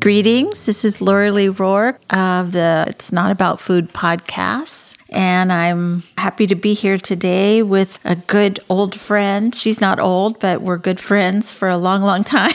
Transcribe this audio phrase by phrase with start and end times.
[0.00, 0.64] Greetings.
[0.64, 4.96] This is Laura Lee Rourke of the It's Not About Food podcast.
[5.10, 9.54] And I'm happy to be here today with a good old friend.
[9.54, 12.54] She's not old, but we're good friends for a long, long time.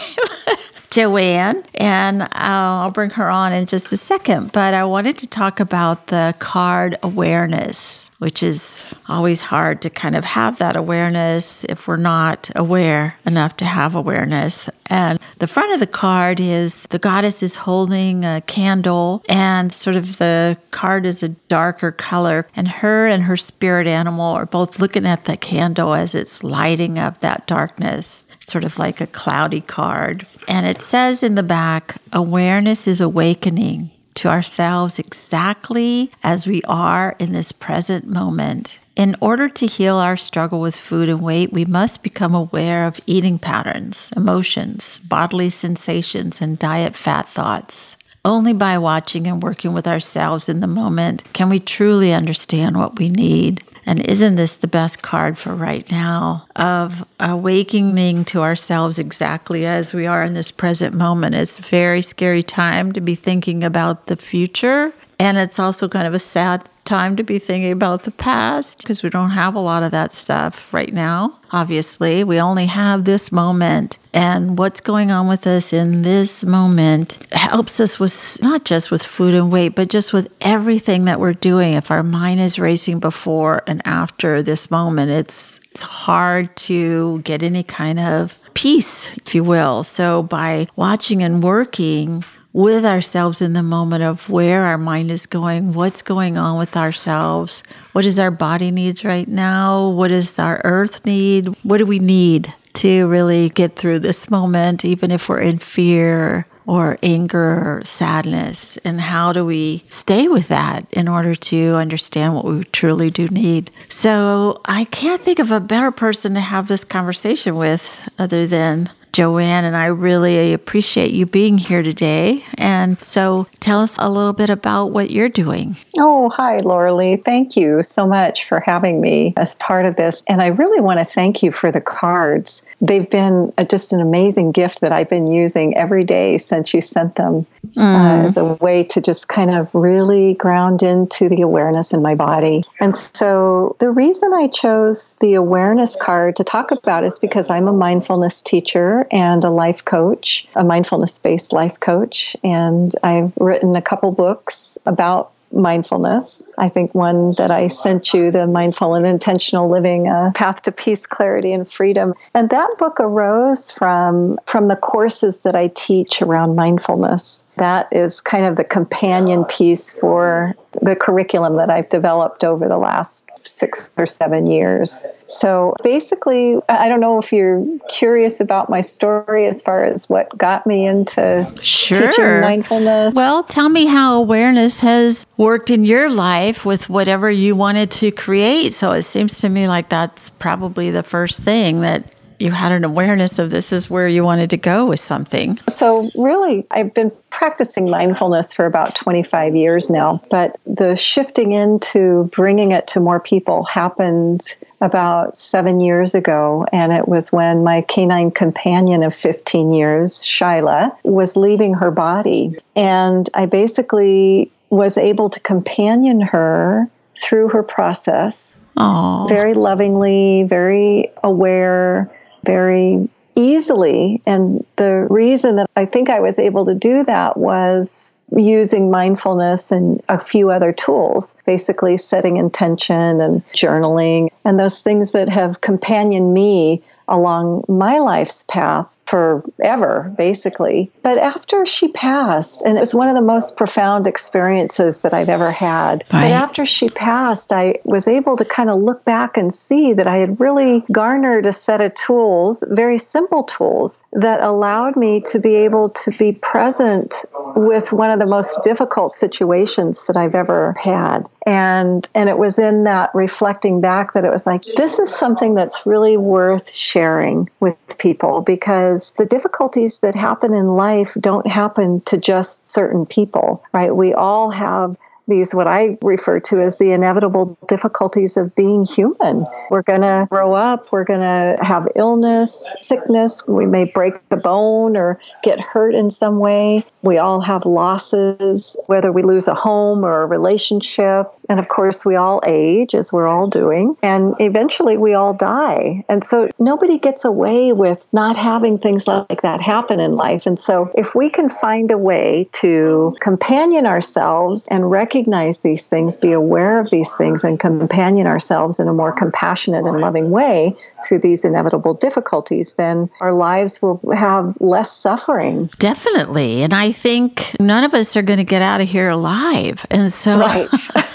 [0.89, 4.51] Joanne, and I'll bring her on in just a second.
[4.51, 10.15] But I wanted to talk about the card awareness, which is always hard to kind
[10.15, 14.69] of have that awareness if we're not aware enough to have awareness.
[14.87, 19.95] And the front of the card is the goddess is holding a candle, and sort
[19.95, 22.47] of the card is a darker color.
[22.55, 26.99] And her and her spirit animal are both looking at the candle as it's lighting
[26.99, 30.27] up that darkness, sort of like a cloudy card.
[30.47, 37.15] And it says in the back, awareness is awakening to ourselves exactly as we are
[37.19, 38.79] in this present moment.
[38.95, 43.01] In order to heal our struggle with food and weight, we must become aware of
[43.05, 47.97] eating patterns, emotions, bodily sensations, and diet fat thoughts.
[48.23, 52.97] Only by watching and working with ourselves in the moment can we truly understand what
[52.97, 53.63] we need.
[53.85, 59.93] And isn't this the best card for right now of awakening to ourselves exactly as
[59.93, 61.35] we are in this present moment?
[61.35, 64.91] It's a very scary time to be thinking about the future.
[65.19, 69.03] And it's also kind of a sad time to be thinking about the past because
[69.03, 71.39] we don't have a lot of that stuff right now.
[71.51, 73.97] Obviously, we only have this moment.
[74.13, 79.03] And what's going on with us in this moment helps us with not just with
[79.03, 81.73] food and weight, but just with everything that we're doing.
[81.73, 87.43] If our mind is racing before and after this moment, it's it's hard to get
[87.43, 89.83] any kind of peace, if you will.
[89.83, 92.23] So by watching and working
[92.55, 96.77] with ourselves in the moment of where our mind is going, what's going on with
[96.77, 97.61] ourselves,
[97.91, 101.99] what does our body needs right now, what does our earth need, what do we
[101.99, 107.81] need to really get through this moment, even if we're in fear or anger or
[107.83, 113.09] sadness, and how do we stay with that in order to understand what we truly
[113.09, 113.69] do need?
[113.89, 118.89] So I can't think of a better person to have this conversation with other than
[119.15, 122.43] Joanne, and I really appreciate you being here today.
[122.57, 125.77] And so tell us a little bit about what you're doing.
[125.97, 127.15] Oh, hi, Laura Lee.
[127.15, 130.21] Thank you so much for having me as part of this.
[130.27, 132.61] And I really want to thank you for the cards.
[132.81, 137.15] They've been just an amazing gift that I've been using every day since you sent
[137.15, 137.77] them mm.
[137.77, 142.15] uh, as a way to just kind of really ground into the awareness in my
[142.15, 142.65] body.
[142.81, 147.69] And so the reason I chose the awareness card to talk about is because I'm
[147.69, 152.35] a mindfulness teacher and a life coach, a mindfulness based life coach.
[152.43, 156.43] And I've written a couple books about mindfulness.
[156.57, 160.71] I think one that I sent you, The Mindful and Intentional Living, A Path to
[160.71, 162.13] Peace, Clarity, and Freedom.
[162.33, 168.21] And that book arose from, from the courses that I teach around mindfulness that is
[168.21, 173.89] kind of the companion piece for the curriculum that I've developed over the last six
[173.97, 175.03] or seven years.
[175.25, 180.35] So basically, I don't know if you're curious about my story as far as what
[180.37, 182.07] got me into sure.
[182.07, 183.13] teaching mindfulness.
[183.15, 188.11] Well, tell me how awareness has worked in your life with whatever you wanted to
[188.11, 188.73] create.
[188.73, 192.83] So it seems to me like that's probably the first thing that you had an
[192.83, 195.59] awareness of this is where you wanted to go with something.
[195.67, 202.29] So, really, I've been practicing mindfulness for about 25 years now, but the shifting into
[202.31, 206.65] bringing it to more people happened about seven years ago.
[206.71, 212.55] And it was when my canine companion of 15 years, Shyla, was leaving her body.
[212.75, 218.55] And I basically was able to companion her through her process.
[218.77, 219.29] Aww.
[219.29, 222.11] Very lovingly, very aware,
[222.45, 224.21] very easily.
[224.25, 229.71] And the reason that I think I was able to do that was using mindfulness
[229.71, 235.61] and a few other tools, basically setting intention and journaling, and those things that have
[235.61, 240.91] companioned me along my life's path forever, basically.
[241.03, 245.29] But after she passed, and it was one of the most profound experiences that I've
[245.29, 246.03] ever had.
[246.11, 246.23] Right.
[246.23, 250.07] But after she passed, I was able to kind of look back and see that
[250.07, 255.39] I had really garnered a set of tools, very simple tools, that allowed me to
[255.39, 257.25] be able to be present
[257.55, 261.27] with one of the most difficult situations that I've ever had.
[261.45, 265.53] And and it was in that reflecting back that it was like this is something
[265.53, 272.01] that's really worth sharing with people because the difficulties that happen in life don't happen
[272.01, 273.95] to just certain people, right?
[273.95, 279.45] We all have these what I refer to as the inevitable difficulties of being human.
[279.69, 284.37] We're going to grow up, we're going to have illness, sickness, we may break a
[284.37, 286.85] bone or get hurt in some way.
[287.01, 291.31] We all have losses, whether we lose a home or a relationship.
[291.47, 293.95] And of course, we all age, as we're all doing.
[294.01, 296.03] And eventually, we all die.
[296.09, 300.47] And so, nobody gets away with not having things like that happen in life.
[300.47, 305.14] And so, if we can find a way to companion ourselves and recognize
[305.59, 309.99] these things, be aware of these things, and companion ourselves in a more compassionate and
[309.99, 310.75] loving way
[311.05, 315.69] through these inevitable difficulties, then our lives will have less suffering.
[315.79, 316.63] Definitely.
[316.63, 319.85] And I think none of us are going to get out of here alive.
[319.89, 320.69] And so, right,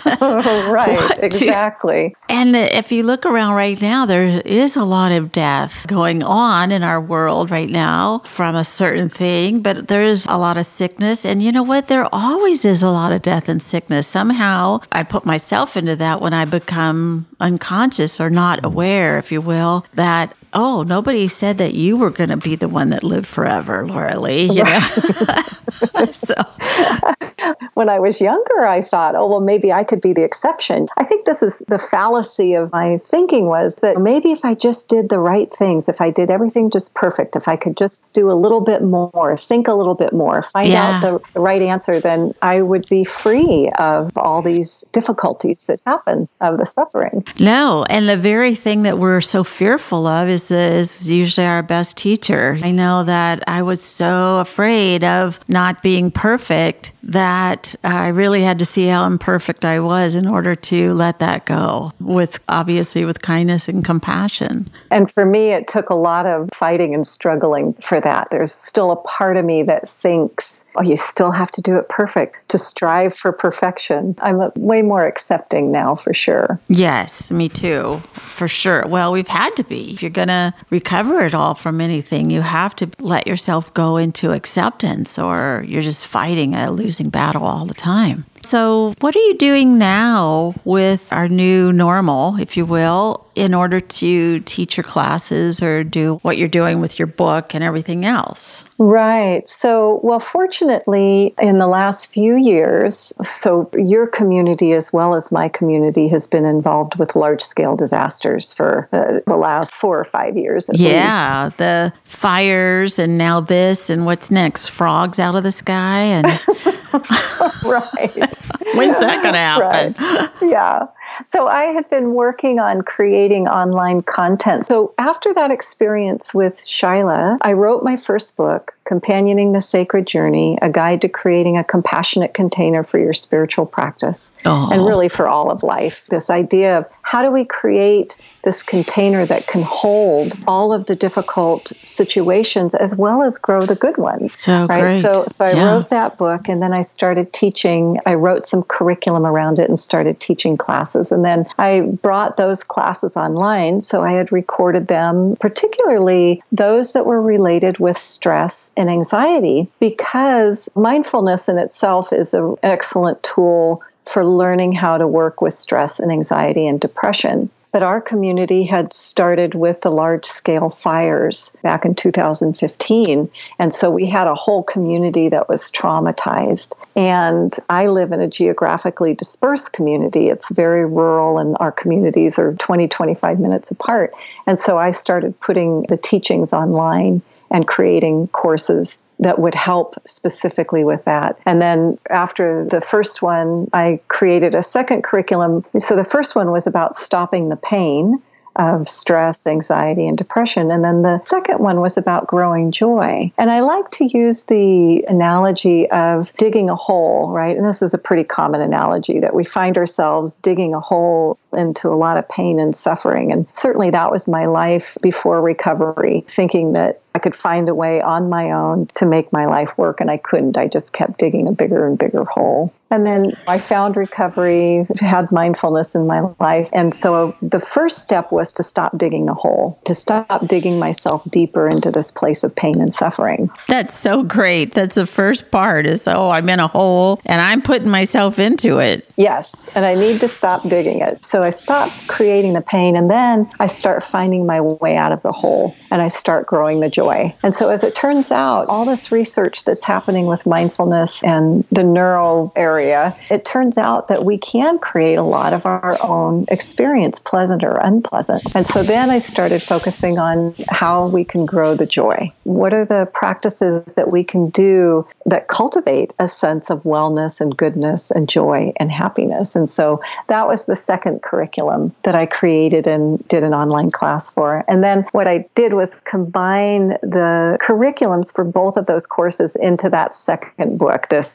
[0.20, 2.14] right, exactly.
[2.28, 6.72] and if you look around right now, there is a lot of death going on
[6.72, 10.66] in our world right now from a certain thing, but there is a lot of
[10.66, 11.24] sickness.
[11.24, 11.88] And you know what?
[11.88, 14.06] There always is a lot of death and sickness.
[14.06, 19.40] Somehow I put myself into that when I become unconscious or not aware, if you
[19.40, 23.26] will, that oh, nobody said that you were going to be the one that lived
[23.26, 24.50] forever, Laura Lee.
[24.50, 24.80] You know,
[26.12, 26.34] so
[27.74, 30.86] when I was younger, I thought, oh, well, maybe I could be the exception.
[30.96, 34.88] I think this is the fallacy of my thinking was that maybe if I just
[34.88, 38.30] did the right things, if I did everything just perfect, if I could just do
[38.30, 40.82] a little bit more, think a little bit more, find yeah.
[40.82, 45.80] out the, the right answer, then I would be free of all these difficulties that
[45.86, 47.24] happen, of the suffering.
[47.38, 51.62] No, and the very thing that we're so fearful of is is, is usually our
[51.62, 52.56] best teacher.
[52.62, 58.58] I know that I was so afraid of not being perfect that I really had
[58.60, 63.22] to see how imperfect I was in order to let that go with obviously with
[63.22, 64.70] kindness and compassion.
[64.90, 68.28] And for me, it took a lot of fighting and struggling for that.
[68.30, 71.88] There's still a part of me that thinks, oh, you still have to do it
[71.88, 74.14] perfect to strive for perfection.
[74.20, 76.60] I'm way more accepting now for sure.
[76.68, 78.84] Yes, me too, for sure.
[78.86, 79.92] Well, we've had to be.
[79.92, 83.96] If you're going to recover it all from anything, you have to let yourself go
[83.96, 88.24] into acceptance or you're just fighting a losing losing battle all the time.
[88.42, 93.80] So, what are you doing now with our new normal, if you will, in order
[93.80, 98.64] to teach your classes or do what you're doing with your book and everything else?
[98.78, 99.46] Right.
[99.46, 105.48] So, well, fortunately, in the last few years, so your community as well as my
[105.48, 110.36] community has been involved with large scale disasters for uh, the last four or five
[110.36, 110.68] years.
[110.72, 111.44] yeah.
[111.44, 111.58] Least.
[111.58, 114.68] The fires and now this and what's next?
[114.70, 116.40] Frogs out of the sky and.
[117.64, 118.36] right.
[118.74, 119.94] When's that going to happen?
[119.98, 120.30] Right.
[120.42, 120.86] Yeah.
[121.26, 124.64] So I had been working on creating online content.
[124.64, 130.58] So after that experience with Shyla, I wrote my first book, Companioning the Sacred Journey,
[130.62, 134.70] a guide to creating a compassionate container for your spiritual practice oh.
[134.72, 136.06] and really for all of life.
[136.08, 140.96] This idea of how do we create this container that can hold all of the
[140.96, 144.40] difficult situations as well as grow the good ones.
[144.40, 144.80] So right.
[144.80, 145.02] Great.
[145.02, 145.64] So so I yeah.
[145.64, 147.98] wrote that book and then I started teaching.
[148.06, 151.12] I wrote some curriculum around it and started teaching classes.
[151.12, 153.80] And then I brought those classes online.
[153.80, 160.68] So I had recorded them, particularly those that were related with stress and anxiety, because
[160.76, 166.10] mindfulness in itself is an excellent tool for learning how to work with stress and
[166.10, 167.50] anxiety and depression.
[167.72, 173.30] But our community had started with the large scale fires back in 2015.
[173.58, 176.74] And so we had a whole community that was traumatized.
[176.96, 180.28] And I live in a geographically dispersed community.
[180.28, 184.12] It's very rural, and our communities are 20, 25 minutes apart.
[184.46, 190.82] And so I started putting the teachings online and creating courses that would help specifically
[190.82, 191.38] with that.
[191.46, 195.64] And then after the first one, I created a second curriculum.
[195.78, 198.20] So the first one was about stopping the pain
[198.56, 200.70] of stress, anxiety, and depression.
[200.70, 203.30] And then the second one was about growing joy.
[203.38, 207.56] And I like to use the analogy of digging a hole, right?
[207.56, 211.88] And this is a pretty common analogy that we find ourselves digging a hole into
[211.88, 213.30] a lot of pain and suffering.
[213.30, 218.28] And certainly that was my life before recovery, thinking that could find a way on
[218.28, 220.58] my own to make my life work, and I couldn't.
[220.58, 222.74] I just kept digging a bigger and bigger hole.
[222.90, 226.68] And then I found recovery, had mindfulness in my life.
[226.72, 231.22] And so the first step was to stop digging the hole, to stop digging myself
[231.30, 233.50] deeper into this place of pain and suffering.
[233.68, 234.74] That's so great.
[234.74, 238.78] That's the first part is, oh, I'm in a hole and I'm putting myself into
[238.78, 239.08] it.
[239.16, 239.68] Yes.
[239.74, 241.24] And I need to stop digging it.
[241.24, 245.22] So I stop creating the pain and then I start finding my way out of
[245.22, 247.34] the hole and I start growing the joy.
[247.44, 251.84] And so as it turns out, all this research that's happening with mindfulness and the
[251.84, 256.44] neural area area, it turns out that we can create a lot of our own
[256.48, 258.42] experience, pleasant or unpleasant.
[258.54, 262.32] And so then I started focusing on how we can grow the joy.
[262.44, 267.56] What are the practices that we can do that cultivate a sense of wellness and
[267.56, 269.54] goodness and joy and happiness?
[269.54, 274.30] And so that was the second curriculum that I created and did an online class
[274.30, 274.64] for.
[274.68, 279.90] And then what I did was combine the curriculums for both of those courses into
[279.90, 281.30] that second book, this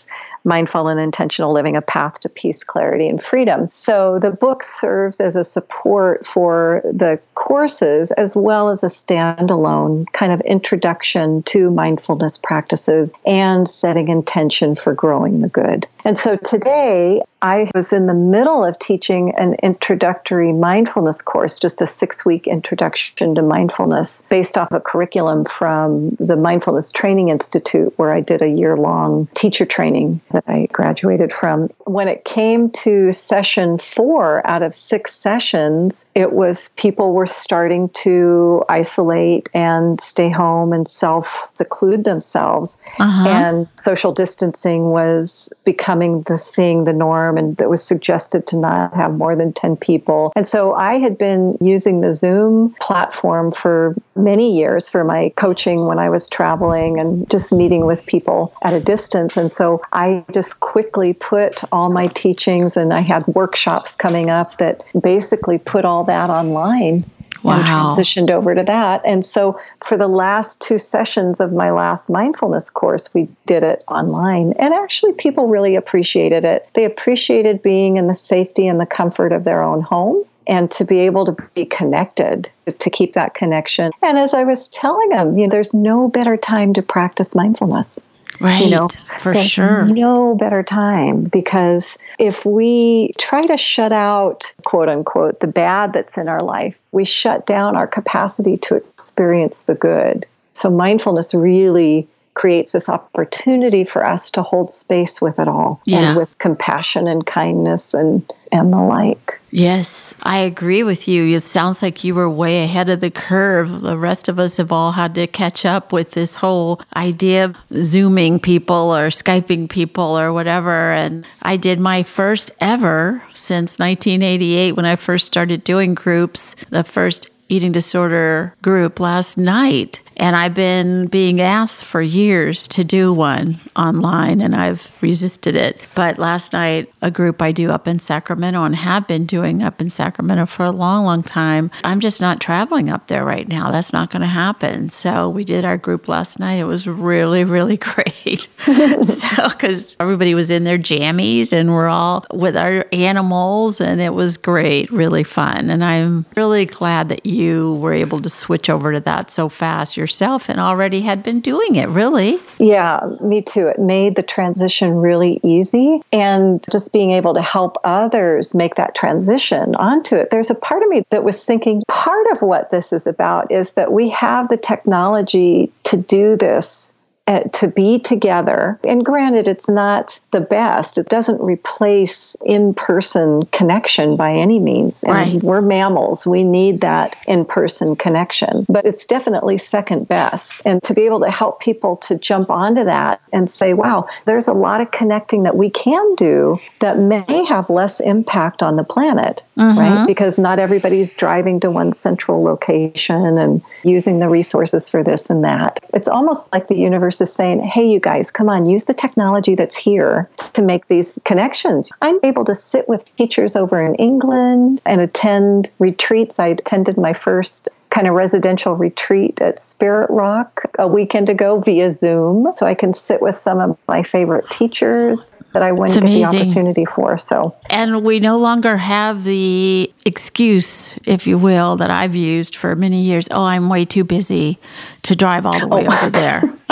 [0.46, 3.68] Mindful and Intentional Living A Path to Peace, Clarity, and Freedom.
[3.72, 10.06] So the book serves as a support for the courses as well as a standalone
[10.14, 15.88] kind of introduction to mindfulness practices and setting intention for growing the good.
[16.06, 21.82] And so today, I was in the middle of teaching an introductory mindfulness course, just
[21.82, 27.94] a six week introduction to mindfulness based off a curriculum from the Mindfulness Training Institute,
[27.98, 31.70] where I did a year long teacher training that I graduated from.
[31.86, 37.90] When it came to session four out of six sessions, it was people were starting
[37.90, 42.78] to isolate and stay home and self seclude themselves.
[43.00, 43.30] Uh-huh.
[43.30, 48.94] And social distancing was becoming the thing, the norm, and that was suggested to not
[48.94, 50.32] have more than 10 people.
[50.36, 55.86] And so I had been using the Zoom platform for many years for my coaching
[55.86, 59.38] when I was traveling and just meeting with people at a distance.
[59.38, 64.58] And so I just quickly put all my teachings and I had workshops coming up
[64.58, 67.10] that basically put all that online
[67.44, 67.54] wow.
[67.54, 69.02] and transitioned over to that.
[69.06, 73.84] And so for the last two sessions of my last mindfulness course, we did it
[73.88, 74.54] online.
[74.54, 76.68] And actually, people really appreciated it.
[76.74, 80.86] They appreciated being in the safety and the comfort of their own home and to
[80.86, 83.92] be able to be connected, to keep that connection.
[84.04, 88.00] And as I was telling them, you know, there's no better time to practice mindfulness.
[88.40, 88.66] Right.
[88.66, 88.88] You know,
[89.20, 89.86] for sure.
[89.86, 96.18] No better time because if we try to shut out, quote unquote, the bad that's
[96.18, 100.26] in our life, we shut down our capacity to experience the good.
[100.54, 106.10] So mindfulness really creates this opportunity for us to hold space with it all yeah.
[106.10, 109.40] and with compassion and kindness and and the like.
[109.52, 111.36] Yes, I agree with you.
[111.36, 113.82] It sounds like you were way ahead of the curve.
[113.82, 117.56] The rest of us have all had to catch up with this whole idea of
[117.82, 120.92] Zooming people or Skyping people or whatever.
[120.92, 126.84] And I did my first ever since 1988 when I first started doing groups, the
[126.84, 130.02] first eating disorder group last night.
[130.18, 135.86] And I've been being asked for years to do one online and I've resisted it.
[135.94, 139.82] But last night, a group I do up in Sacramento and have been doing up
[139.82, 141.70] in Sacramento for a long, long time.
[141.84, 143.72] I'm just not traveling up there right now.
[143.72, 144.90] That's not going to happen.
[144.90, 146.56] So we did our group last night.
[146.56, 148.48] It was really, really great.
[148.58, 154.14] so, because everybody was in their jammies and we're all with our animals and it
[154.14, 155.70] was great, really fun.
[155.70, 159.98] And I'm really glad that you were able to switch over to that so fast.
[159.98, 162.40] You're yourself and already had been doing it, really.
[162.60, 163.66] Yeah, me too.
[163.66, 166.00] It made the transition really easy.
[166.14, 170.30] And just being able to help others make that transition onto it.
[170.30, 173.74] There's a part of me that was thinking part of what this is about is
[173.74, 176.95] that we have the technology to do this
[177.28, 178.80] to be together.
[178.84, 180.98] And granted, it's not the best.
[180.98, 185.04] It doesn't replace in-person connection by any means.
[185.04, 185.44] And right.
[185.44, 186.28] we're mammals.
[186.28, 188.66] We need that in-person connection.
[188.70, 190.62] But it's definitely second best.
[190.66, 194.48] And to be able to help people to jump onto that and say, wow, there's
[194.48, 198.84] a lot of connecting that we can do that may have less impact on the
[198.84, 199.80] planet, uh-huh.
[199.80, 200.08] right?
[200.08, 205.44] Because not everybody's driving to one central location and using the resources for this and
[205.44, 205.80] that.
[205.94, 209.56] It's almost like the universe versus saying, hey, you guys, come on, use the technology
[209.56, 211.92] that's here to make these connections.
[212.02, 216.40] I'm able to sit with teachers over in England and attend retreats.
[216.40, 221.90] I attended my first kind of residential retreat at Spirit Rock a weekend ago via
[221.90, 222.52] Zoom.
[222.58, 226.26] So I can sit with some of my favorite teachers that I wouldn't get the
[226.26, 227.18] opportunity for.
[227.18, 232.76] So, and we no longer have the excuse, if you will, that I've used for
[232.76, 233.30] many years.
[233.32, 234.58] Oh, I'm way too busy
[235.04, 235.98] to drive all the oh, way oh.
[235.98, 236.42] over there.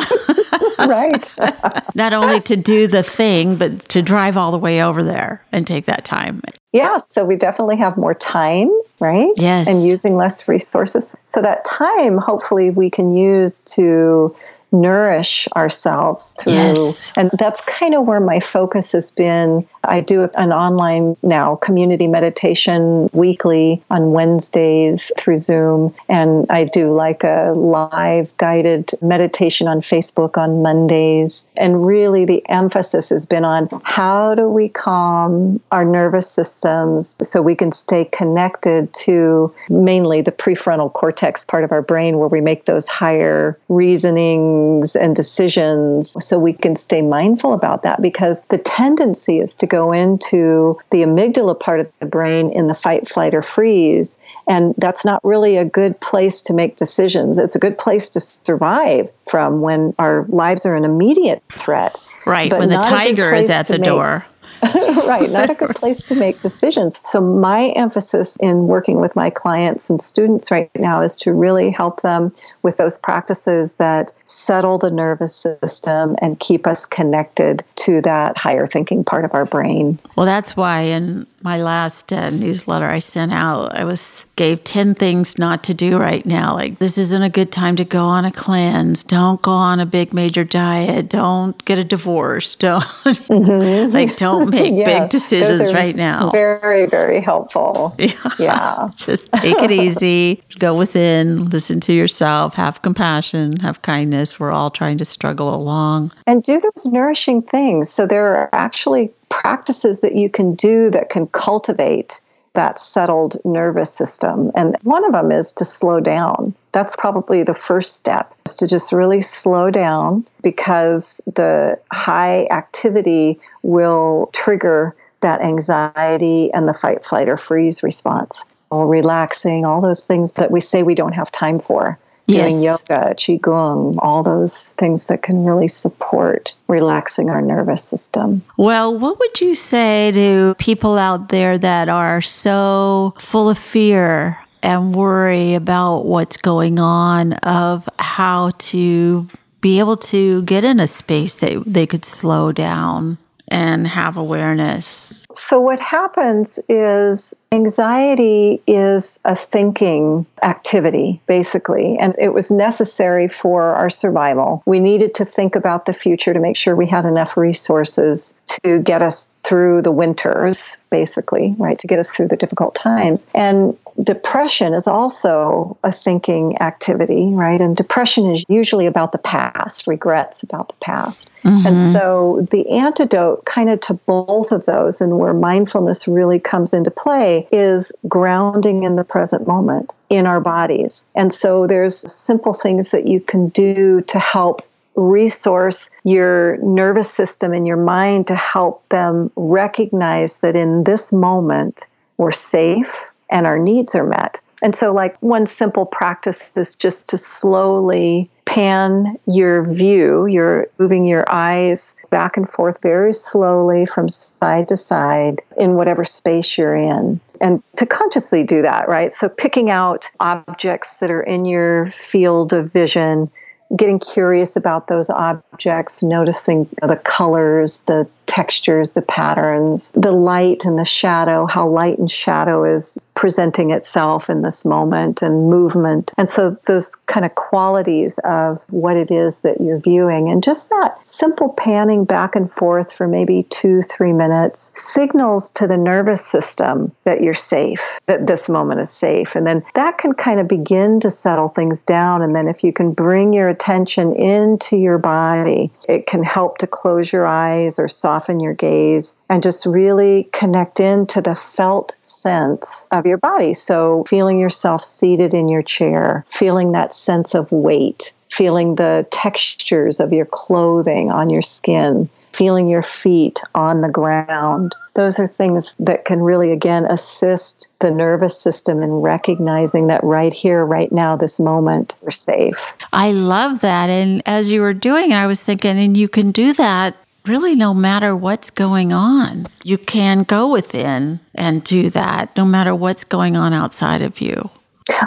[0.80, 1.34] right.
[1.96, 5.66] Not only to do the thing, but to drive all the way over there and
[5.68, 6.42] take that time.
[6.72, 9.32] Yeah, so we definitely have more time, right?
[9.36, 9.68] Yes.
[9.68, 11.16] And using less resources.
[11.26, 14.36] So that time, hopefully, we can use to
[14.74, 16.54] nourish ourselves through.
[16.54, 17.14] Yes.
[17.16, 19.66] And that's kind of where my focus has been.
[19.84, 25.94] I do an online now community meditation weekly on Wednesdays through Zoom.
[26.10, 31.46] And I do like a live guided meditation on Facebook on Mondays.
[31.56, 37.42] And really, the emphasis has been on how do we calm our nervous systems so
[37.42, 42.42] we can stay connected to mainly the prefrontal cortex part of our brain where we
[42.42, 44.63] make those higher reasoning
[44.96, 49.92] and decisions so we can stay mindful about that because the tendency is to go
[49.92, 54.20] into the amygdala part of the brain in the fight, flight, or freeze.
[54.48, 57.40] And that's not really a good place to make decisions.
[57.40, 61.96] It's a good place to survive from when our lives are an immediate threat.
[62.26, 64.26] Right, when the tiger is at the door.
[65.08, 66.96] right, not a good place to make decisions.
[67.04, 71.72] So, my emphasis in working with my clients and students right now is to really
[71.72, 78.02] help them with those practices that settle the nervous system and keep us connected to
[78.02, 80.00] that higher thinking part of our brain.
[80.16, 84.96] Well, that's why in my last uh, newsletter I sent out, I was gave 10
[84.96, 86.56] things not to do right now.
[86.56, 89.04] Like this isn't a good time to go on a cleanse.
[89.04, 91.10] Don't go on a big major diet.
[91.10, 92.56] Don't get a divorce.
[92.64, 93.94] Don't mm-hmm.
[93.94, 96.30] like don't make big decisions right now.
[96.30, 97.94] Very very helpful.
[98.00, 98.14] Yeah.
[98.40, 98.90] yeah.
[98.96, 100.42] Just take it easy.
[100.60, 104.40] Go within, listen to yourself, have compassion, have kindness.
[104.40, 106.12] We're all trying to struggle along.
[106.26, 107.90] And do those nourishing things.
[107.90, 109.12] So there are actually
[109.44, 112.22] practices that you can do that can cultivate
[112.54, 114.52] that settled nervous system.
[114.56, 116.54] And one of them is to slow down.
[116.72, 123.38] That's probably the first step, is to just really slow down because the high activity
[123.64, 128.46] will trigger that anxiety and the fight, flight, or freeze response.
[128.72, 132.52] All relaxing, all those things that we say we don't have time for yes.
[132.52, 138.44] doing yoga, qigong, all those things that can really support relaxing our nervous system.
[138.58, 144.40] Well, what would you say to people out there that are so full of fear
[144.62, 149.28] and worry about what's going on of how to
[149.60, 155.26] be able to get in a space that they could slow down and have awareness?
[155.36, 163.64] So, what happens is anxiety is a thinking activity, basically, and it was necessary for
[163.76, 164.64] our survival.
[164.66, 168.80] We needed to think about the future to make sure we had enough resources to
[168.80, 173.28] get us through the winters, basically, right, to get us through the difficult times.
[173.34, 177.62] And depression is also a thinking activity, right?
[177.62, 181.32] And depression is usually about the past, regrets about the past.
[181.44, 181.68] Mm-hmm.
[181.68, 186.74] And so the antidote kind of to both of those and where mindfulness really comes
[186.74, 191.10] into play is grounding in the present moment in our bodies.
[191.16, 194.62] And so there's simple things that you can do to help
[194.96, 201.86] resource your nervous system and your mind to help them recognize that in this moment
[202.18, 204.40] we're safe and our needs are met.
[204.62, 210.26] And so, like, one simple practice is just to slowly pan your view.
[210.26, 216.06] You're moving your eyes back and forth very slowly from side to side in whatever
[216.06, 217.20] space you're in.
[217.42, 219.14] And to consciously do that, right?
[219.14, 223.30] So, picking out objects that are in your field of vision
[223.76, 230.78] getting curious about those objects, noticing the colors, the textures, the patterns, the light and
[230.78, 236.12] the shadow, how light and shadow is presenting itself in this moment and movement.
[236.18, 240.70] And so those kind of qualities of what it is that you're viewing and just
[240.70, 246.26] that simple panning back and forth for maybe two, three minutes signals to the nervous
[246.26, 249.36] system that you're safe, that this moment is safe.
[249.36, 252.22] And then that can kind of begin to settle things down.
[252.22, 256.68] And then if you can bring your attention into your body, it can help to
[256.68, 262.88] close your eyes or soften your gaze and just really connect into the felt sense
[262.92, 263.54] of your body.
[263.54, 270.00] So, feeling yourself seated in your chair, feeling that sense of weight, feeling the textures
[270.00, 274.76] of your clothing on your skin, feeling your feet on the ground.
[274.96, 280.34] Those are things that can really, again, assist the nervous system in recognizing that right
[280.34, 282.60] here, right now, this moment, we're safe.
[282.92, 283.90] I love that.
[283.90, 287.74] And as you were doing, I was thinking, and you can do that really no
[287.74, 293.36] matter what's going on, you can go within and do that no matter what's going
[293.36, 294.50] on outside of you.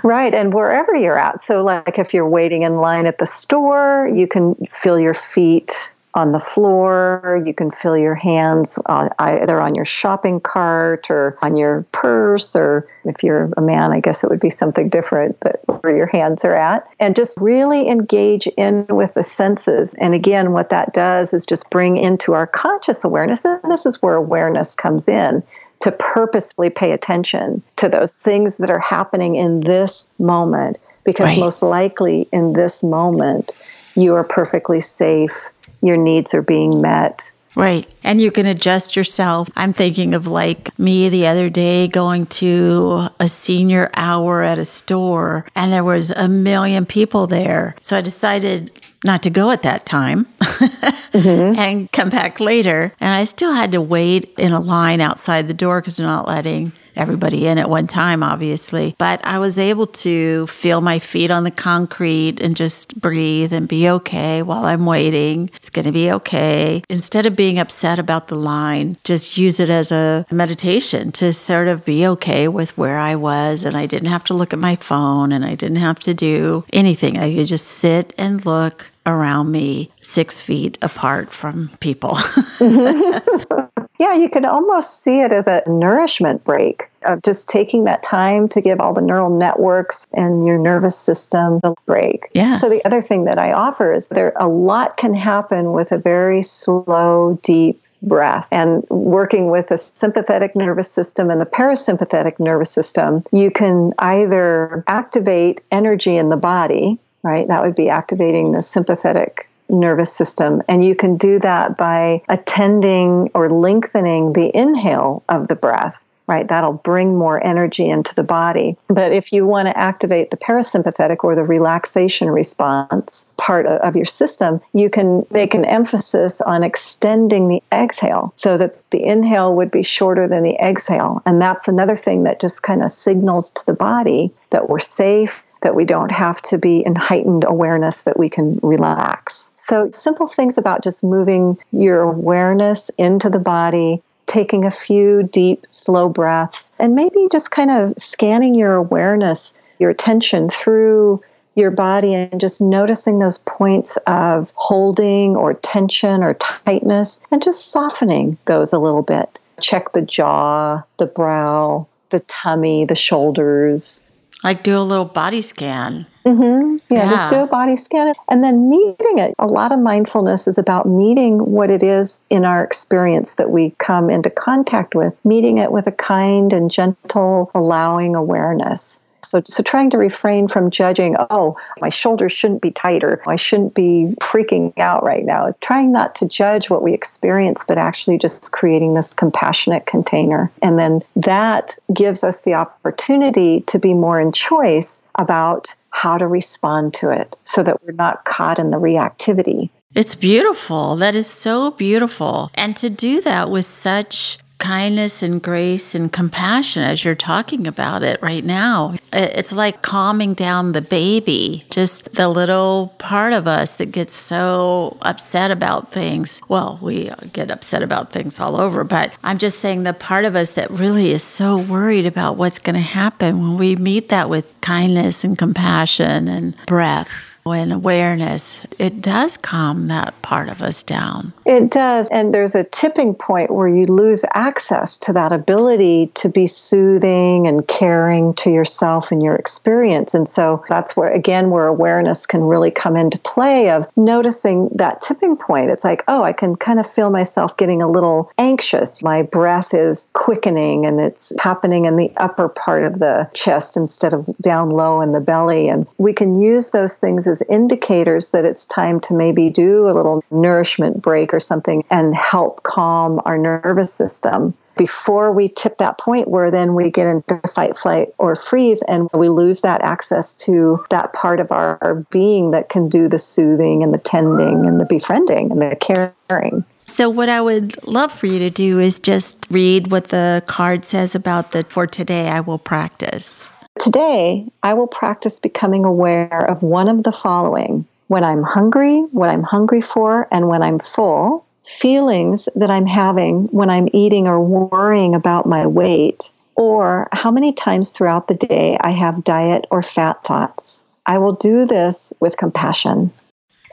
[0.03, 0.35] Right.
[0.35, 1.41] And wherever you're at.
[1.41, 5.93] So, like if you're waiting in line at the store, you can feel your feet
[6.17, 7.41] on the floor.
[7.45, 12.57] You can feel your hands on, either on your shopping cart or on your purse,
[12.57, 16.07] or if you're a man, I guess it would be something different that where your
[16.07, 16.89] hands are at.
[16.99, 19.95] And just really engage in with the senses.
[19.99, 24.01] And again, what that does is just bring into our conscious awareness, and this is
[24.01, 25.43] where awareness comes in
[25.81, 31.39] to purposefully pay attention to those things that are happening in this moment because right.
[31.39, 33.53] most likely in this moment
[33.95, 35.49] you are perfectly safe
[35.87, 37.89] your needs are being met Right.
[38.05, 39.49] And you can adjust yourself.
[39.57, 44.65] I'm thinking of like me the other day going to a senior hour at a
[44.67, 47.75] store and there was a million people there.
[47.81, 48.71] So I decided
[49.05, 51.59] not to go at that time mm-hmm.
[51.59, 52.93] and come back later.
[53.01, 56.29] And I still had to wait in a line outside the door because they're not
[56.29, 58.95] letting everybody in at one time, obviously.
[58.99, 63.69] But I was able to feel my feet on the concrete and just breathe and
[63.69, 65.51] be okay while I'm waiting.
[65.57, 66.83] It's going to be okay.
[66.89, 71.69] Instead of being upset about the line, just use it as a meditation to sort
[71.69, 73.65] of be okay with where I was.
[73.65, 76.65] And I didn't have to look at my phone and I didn't have to do
[76.73, 77.19] anything.
[77.19, 82.19] I could just sit and look around me six feet apart from people.
[83.99, 88.49] Yeah, you can almost see it as a nourishment break of just taking that time
[88.49, 92.29] to give all the neural networks and your nervous system a break.
[92.35, 92.57] Yeah.
[92.57, 95.99] So the other thing that I offer is there a lot can happen with a
[95.99, 102.71] very slow, deep breath and working with the sympathetic nervous system and the parasympathetic nervous
[102.71, 107.49] system, you can either activate energy in the body, right?
[107.49, 110.63] That would be activating the sympathetic nervous system.
[110.69, 116.03] And you can do that by attending or lengthening the inhale of the breath.
[116.29, 118.77] Right, that'll bring more energy into the body.
[118.89, 124.07] But if you want to activate the parasympathetic or the relaxation response part of your
[124.07, 129.71] system, you can make an emphasis on extending the exhale so that the inhale would
[129.71, 131.23] be shorter than the exhale.
[131.27, 135.45] And that's another thing that just kind of signals to the body that we're safe,
[135.67, 139.51] that we don't have to be in heightened awareness, that we can relax.
[139.57, 145.67] So, simple things about just moving your awareness into the body, taking a few deep,
[145.69, 151.21] slow breaths, and maybe just kind of scanning your awareness, your attention through
[151.57, 157.73] your body and just noticing those points of holding or tension or tightness and just
[157.73, 159.41] softening those a little bit.
[159.61, 164.06] Check the jaw, the brow, the tummy, the shoulders,
[164.45, 166.07] like do a little body scan.
[166.25, 166.79] Mm-hmm.
[166.91, 169.35] Yeah, yeah, just do a body scan and then meeting it.
[169.39, 173.71] A lot of mindfulness is about meeting what it is in our experience that we
[173.79, 179.01] come into contact with, meeting it with a kind and gentle, allowing awareness.
[179.23, 183.23] So, so trying to refrain from judging, oh, my shoulders shouldn't be tighter.
[183.27, 185.53] I shouldn't be freaking out right now.
[185.61, 190.51] Trying not to judge what we experience, but actually just creating this compassionate container.
[190.63, 196.27] And then that gives us the opportunity to be more in choice about how to
[196.27, 199.71] respond to it so that we're not caught in the reactivity.
[199.95, 200.97] It's beautiful.
[200.97, 202.51] That is so beautiful.
[202.55, 208.03] And to do that with such kindness and grace and compassion as you're talking about
[208.03, 208.95] it right now.
[209.13, 214.97] It's like calming down the baby, just the little part of us that gets so
[215.03, 216.41] upset about things.
[216.49, 220.35] Well, we get upset about things all over, but I'm just saying the part of
[220.35, 224.31] us that really is so worried about what's going to happen when we meet that
[224.31, 230.83] with kindness and compassion and breath and awareness, it does calm that part of us
[230.83, 231.33] down.
[231.45, 232.09] It does.
[232.09, 237.47] And there's a tipping point where you lose access to that ability to be soothing
[237.47, 240.15] and caring to yourself and your experience.
[240.15, 245.01] And so that's where, again, where awareness can really come into play of noticing that
[245.01, 245.71] tipping point.
[245.71, 249.03] It's like, oh, I can kind of feel myself getting a little anxious.
[249.03, 254.13] My breath is quickening and it's happening in the upper part of the chest instead
[254.13, 255.69] of down low in the belly.
[255.69, 259.89] And we can use those things as as indicators that it's time to maybe do
[259.89, 265.79] a little nourishment break or something and help calm our nervous system before we tip
[265.79, 269.81] that point where then we get into fight, flight, or freeze and we lose that
[269.83, 273.99] access to that part of our, our being that can do the soothing and the
[273.99, 276.65] tending and the befriending and the caring.
[276.85, 280.87] So, what I would love for you to do is just read what the card
[280.87, 283.51] says about the for today I will practice.
[283.79, 289.29] Today, I will practice becoming aware of one of the following when I'm hungry, what
[289.29, 294.41] I'm hungry for, and when I'm full, feelings that I'm having when I'm eating or
[294.41, 299.83] worrying about my weight, or how many times throughout the day I have diet or
[299.83, 300.83] fat thoughts.
[301.05, 303.13] I will do this with compassion.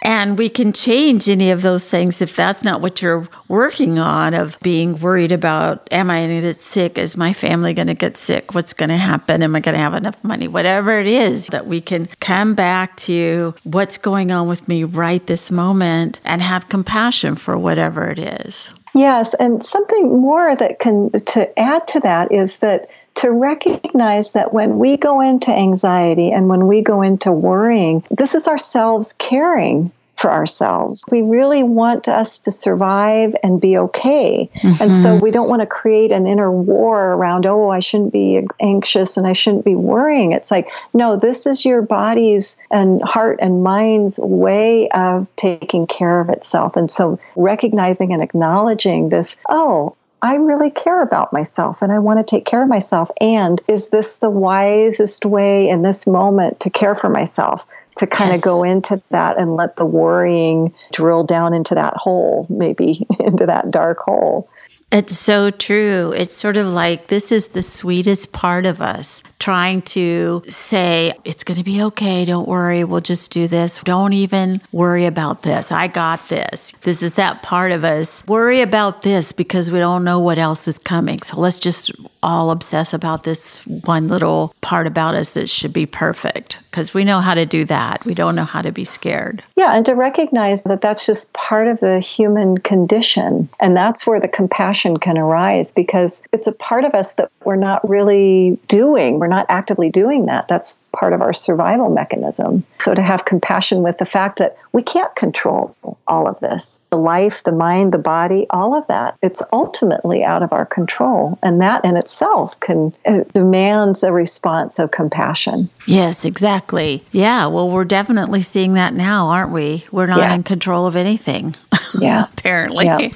[0.04, 4.34] And we can change any of those things if that's not what you're working on
[4.34, 6.98] of being worried about am I going to get sick?
[6.98, 8.54] Is my family going to get sick?
[8.54, 9.42] What's going to happen?
[9.42, 10.50] Am I going to have enough money?
[10.50, 15.26] Whatever it is, that we can come back to what's going on with me right
[15.26, 18.74] this moment and have compassion for whatever it is.
[18.94, 24.54] Yes, and something more that can to add to that is that to recognize that
[24.54, 29.92] when we go into anxiety and when we go into worrying, this is ourselves caring
[30.16, 31.04] for ourselves.
[31.10, 34.50] We really want us to survive and be okay.
[34.56, 34.84] Mm-hmm.
[34.84, 35.24] And so mm-hmm.
[35.24, 39.26] we don't want to create an inner war around, oh, I shouldn't be anxious and
[39.26, 40.32] I shouldn't be worrying.
[40.32, 46.20] It's like, no, this is your body's and heart and mind's way of taking care
[46.20, 46.76] of itself.
[46.76, 52.18] And so recognizing and acknowledging this, oh, I really care about myself and I want
[52.20, 53.12] to take care of myself.
[53.20, 57.68] And is this the wisest way in this moment to care for myself?
[57.98, 58.40] To kind yes.
[58.40, 63.46] of go into that and let the worrying drill down into that hole, maybe into
[63.46, 64.50] that dark hole.
[64.92, 66.14] It's so true.
[66.16, 71.44] It's sort of like this is the sweetest part of us trying to say, it's
[71.44, 72.24] going to be okay.
[72.24, 72.86] Don't worry.
[72.86, 73.82] We'll just do this.
[73.84, 75.70] Don't even worry about this.
[75.70, 76.72] I got this.
[76.84, 78.26] This is that part of us.
[78.26, 81.22] Worry about this because we don't know what else is coming.
[81.24, 81.92] So let's just
[82.24, 87.04] all obsess about this one little part about us that should be perfect because we
[87.04, 88.06] know how to do that.
[88.06, 89.44] We don't know how to be scared.
[89.58, 93.50] Yeah, and to recognize that that's just part of the human condition.
[93.60, 97.58] And that's where the compassion can arise because it's a part of us that we're
[97.58, 99.20] not really doing.
[99.20, 100.48] We're not actively doing that.
[100.48, 102.64] That's part of our survival mechanism.
[102.80, 105.76] So to have compassion with the fact that we can't control
[106.08, 110.44] all of this the life, the mind, the body, all of that, it's ultimately out
[110.44, 111.40] of our control.
[111.42, 115.70] And that in itself can uh, demands a response of compassion.
[115.88, 117.04] Yes, exactly.
[117.12, 119.86] Yeah, well, we're definitely seeing that now, aren't we?
[119.92, 120.36] We're not yes.
[120.36, 121.56] in control of anything.
[122.00, 122.28] Yeah.
[122.34, 122.86] apparently.
[122.86, 123.10] Yeah.